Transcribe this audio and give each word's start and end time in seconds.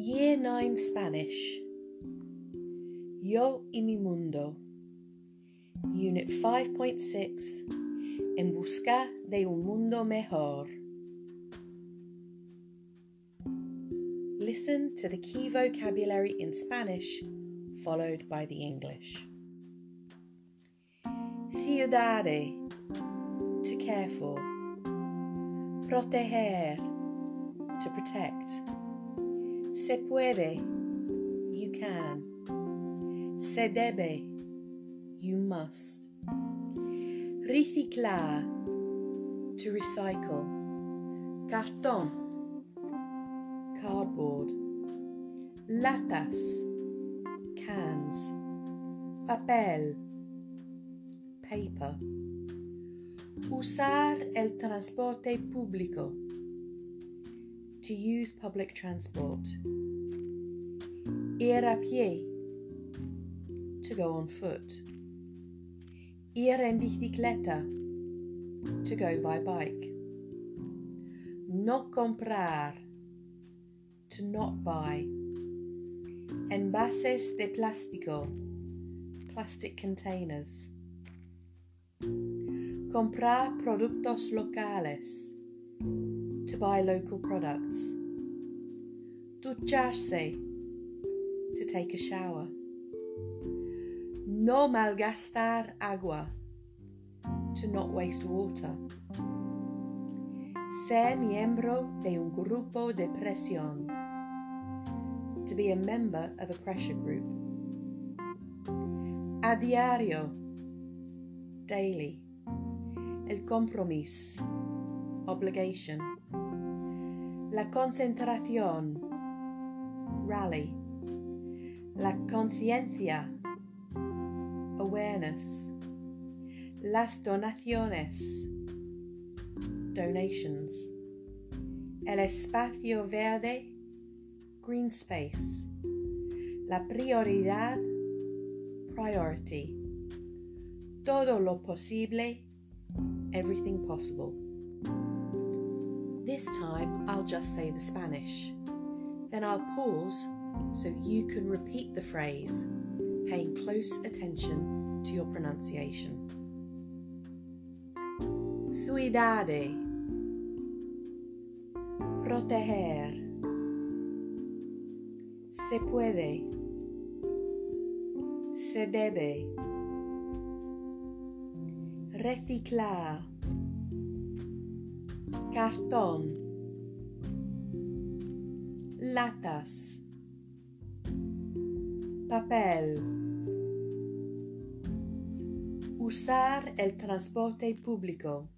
Online 0.00 0.76
Spanish. 0.76 1.60
Yo 3.20 3.62
y 3.72 3.82
mi 3.82 3.96
mundo. 3.96 4.54
Unit 5.82 6.30
5.6. 6.30 7.64
En 8.36 8.54
busca 8.54 9.10
de 9.28 9.44
un 9.44 9.64
mundo 9.64 10.04
mejor. 10.04 10.68
Listen 14.38 14.94
to 14.94 15.08
the 15.08 15.18
key 15.18 15.48
vocabulary 15.48 16.36
in 16.38 16.54
Spanish, 16.54 17.20
followed 17.82 18.28
by 18.28 18.46
the 18.46 18.54
English. 18.54 19.26
Cuidar. 21.52 22.22
To 23.64 23.76
care 23.76 24.08
for. 24.10 24.38
Proteger. 25.88 26.76
To 27.82 27.90
protect. 27.90 28.77
Se 29.88 29.96
puede, 29.96 30.56
you 31.50 31.72
can. 31.72 33.38
Se 33.40 33.70
debe, 33.70 34.22
you 35.18 35.38
must. 35.38 36.04
Reciclar, 37.46 38.44
to 39.56 39.72
recycle. 39.72 40.44
Cartón, 41.48 42.10
cardboard. 43.80 44.50
Latas, 45.68 46.36
cans. 47.56 48.34
Papel, 49.26 49.96
paper. 51.40 51.96
Usar 53.50 54.18
el 54.34 54.58
transporte 54.58 55.38
público 55.38 56.12
to 57.88 57.94
use 57.94 58.30
public 58.30 58.74
transport. 58.74 59.48
Ir 61.40 61.64
a 61.64 61.76
pie, 61.76 62.20
to 63.82 63.94
go 63.94 64.12
on 64.12 64.28
foot. 64.28 64.74
Ir 66.34 66.60
en 66.60 66.78
bicicleta, 66.78 67.56
to 68.84 68.94
go 68.94 69.16
by 69.22 69.38
bike. 69.38 69.88
No 71.48 71.88
comprar, 71.90 72.74
to 74.10 74.22
not 74.22 74.62
buy. 74.62 75.06
Envases 76.50 77.38
de 77.38 77.48
plástico, 77.48 78.28
plastic 79.32 79.78
containers. 79.78 80.68
Comprar 82.92 83.56
productos 83.64 84.30
locales, 84.30 85.32
to 86.48 86.56
buy 86.56 86.80
local 86.80 87.18
products. 87.18 87.92
Ducharse, 89.40 90.32
to 91.54 91.64
take 91.64 91.92
a 91.92 91.98
shower. 91.98 92.46
No 94.26 94.66
malgastar 94.66 95.72
agua, 95.80 96.26
to 97.60 97.66
not 97.66 97.90
waste 97.90 98.24
water. 98.24 98.74
Ser 100.86 101.16
miembro 101.16 101.90
de 102.02 102.18
un 102.18 102.32
grupo 102.32 102.94
de 102.94 103.08
presión, 103.08 103.86
to 105.46 105.54
be 105.54 105.72
a 105.72 105.76
member 105.76 106.30
of 106.38 106.48
a 106.50 106.58
pressure 106.64 106.94
group. 106.94 107.24
A 109.44 109.54
diario, 109.54 110.30
daily. 111.66 112.22
El 113.28 113.44
compromiso, 113.44 114.42
obligation. 115.28 116.00
La 117.52 117.70
concentración, 117.70 118.98
rally. 120.26 120.74
La 121.94 122.16
conciencia, 122.30 123.30
awareness. 124.78 125.70
Las 126.80 127.22
donaciones, 127.22 128.48
donations. 129.92 130.72
El 132.06 132.20
espacio 132.20 133.06
verde, 133.06 133.74
green 134.62 134.86
space. 134.86 135.64
La 136.66 136.86
prioridad, 136.86 137.78
priority. 138.94 139.74
Todo 141.04 141.38
lo 141.40 141.60
posible, 141.62 142.44
everything 143.32 143.86
possible. 143.86 144.32
This 146.28 146.44
time 146.58 147.08
I'll 147.08 147.22
just 147.22 147.54
say 147.54 147.70
the 147.70 147.80
Spanish. 147.80 148.52
Then 149.30 149.42
I'll 149.42 149.64
pause 149.74 150.26
so 150.74 150.94
you 151.00 151.26
can 151.26 151.48
repeat 151.48 151.94
the 151.94 152.02
phrase, 152.02 152.66
paying 153.26 153.56
close 153.64 153.96
attention 154.04 155.00
to 155.04 155.10
your 155.10 155.24
pronunciation. 155.24 156.28
Cuidar. 158.84 159.46
Proteger. 162.22 163.24
Se 165.50 165.78
puede. 165.78 166.44
Se 168.54 168.86
debe. 168.86 169.46
Reciclar. 172.12 173.22
Cartón. 175.52 176.34
Latas. 178.98 180.02
Papel. 182.28 183.00
Usar 185.98 186.74
el 186.76 186.96
transporte 186.96 187.74
público. 187.74 188.48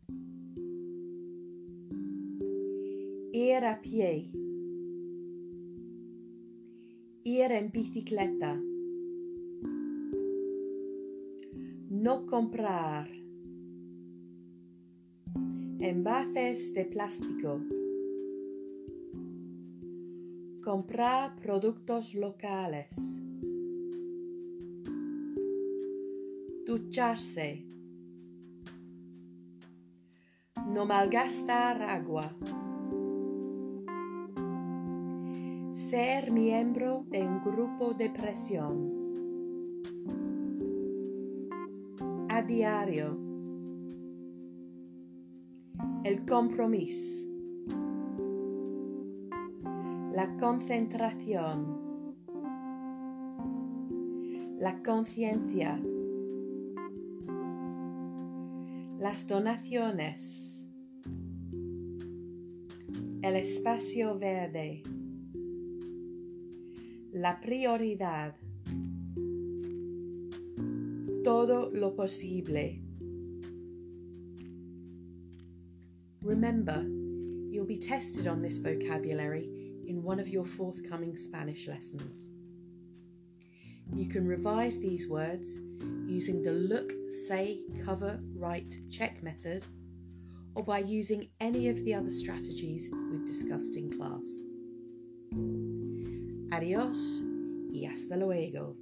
Ir 3.32 3.64
a 3.64 3.80
pie. 3.80 4.30
Ir 7.24 7.52
en 7.52 7.70
bicicleta. 7.70 8.60
No 11.90 12.26
comprar. 12.26 13.19
Envases 15.82 16.74
de 16.74 16.84
plástico. 16.84 17.58
Comprar 20.62 21.34
productos 21.36 22.14
locales. 22.14 23.18
Ducharse. 26.66 27.64
No 30.66 30.84
malgastar 30.84 31.80
agua. 31.80 32.30
Ser 35.72 36.30
miembro 36.30 37.06
de 37.08 37.22
un 37.22 37.42
grupo 37.42 37.94
de 37.94 38.10
presión. 38.10 38.92
A 42.28 42.42
diario. 42.42 43.29
El 46.02 46.24
compromiso. 46.24 47.28
La 50.14 50.34
concentración. 50.40 52.14
La 54.58 54.82
conciencia. 54.82 55.78
Las 58.98 59.26
donaciones. 59.26 60.66
El 63.20 63.36
espacio 63.36 64.18
verde. 64.18 64.82
La 67.12 67.42
prioridad. 67.42 68.36
Todo 71.22 71.70
lo 71.70 71.94
posible. 71.94 72.79
Remember, 76.22 76.84
you'll 77.50 77.66
be 77.66 77.78
tested 77.78 78.26
on 78.26 78.42
this 78.42 78.58
vocabulary 78.58 79.48
in 79.86 80.02
one 80.02 80.20
of 80.20 80.28
your 80.28 80.44
forthcoming 80.44 81.16
Spanish 81.16 81.66
lessons. 81.66 82.28
You 83.92 84.06
can 84.06 84.26
revise 84.26 84.78
these 84.78 85.08
words 85.08 85.58
using 86.06 86.42
the 86.42 86.52
look, 86.52 86.92
say, 87.08 87.60
cover, 87.84 88.20
write, 88.36 88.74
check 88.90 89.22
method, 89.22 89.64
or 90.54 90.62
by 90.62 90.80
using 90.80 91.30
any 91.40 91.68
of 91.68 91.84
the 91.84 91.94
other 91.94 92.10
strategies 92.10 92.90
we've 93.10 93.26
discussed 93.26 93.76
in 93.76 93.90
class. 93.90 94.42
Adios 96.52 97.22
y 97.72 97.88
hasta 97.88 98.16
luego. 98.16 98.76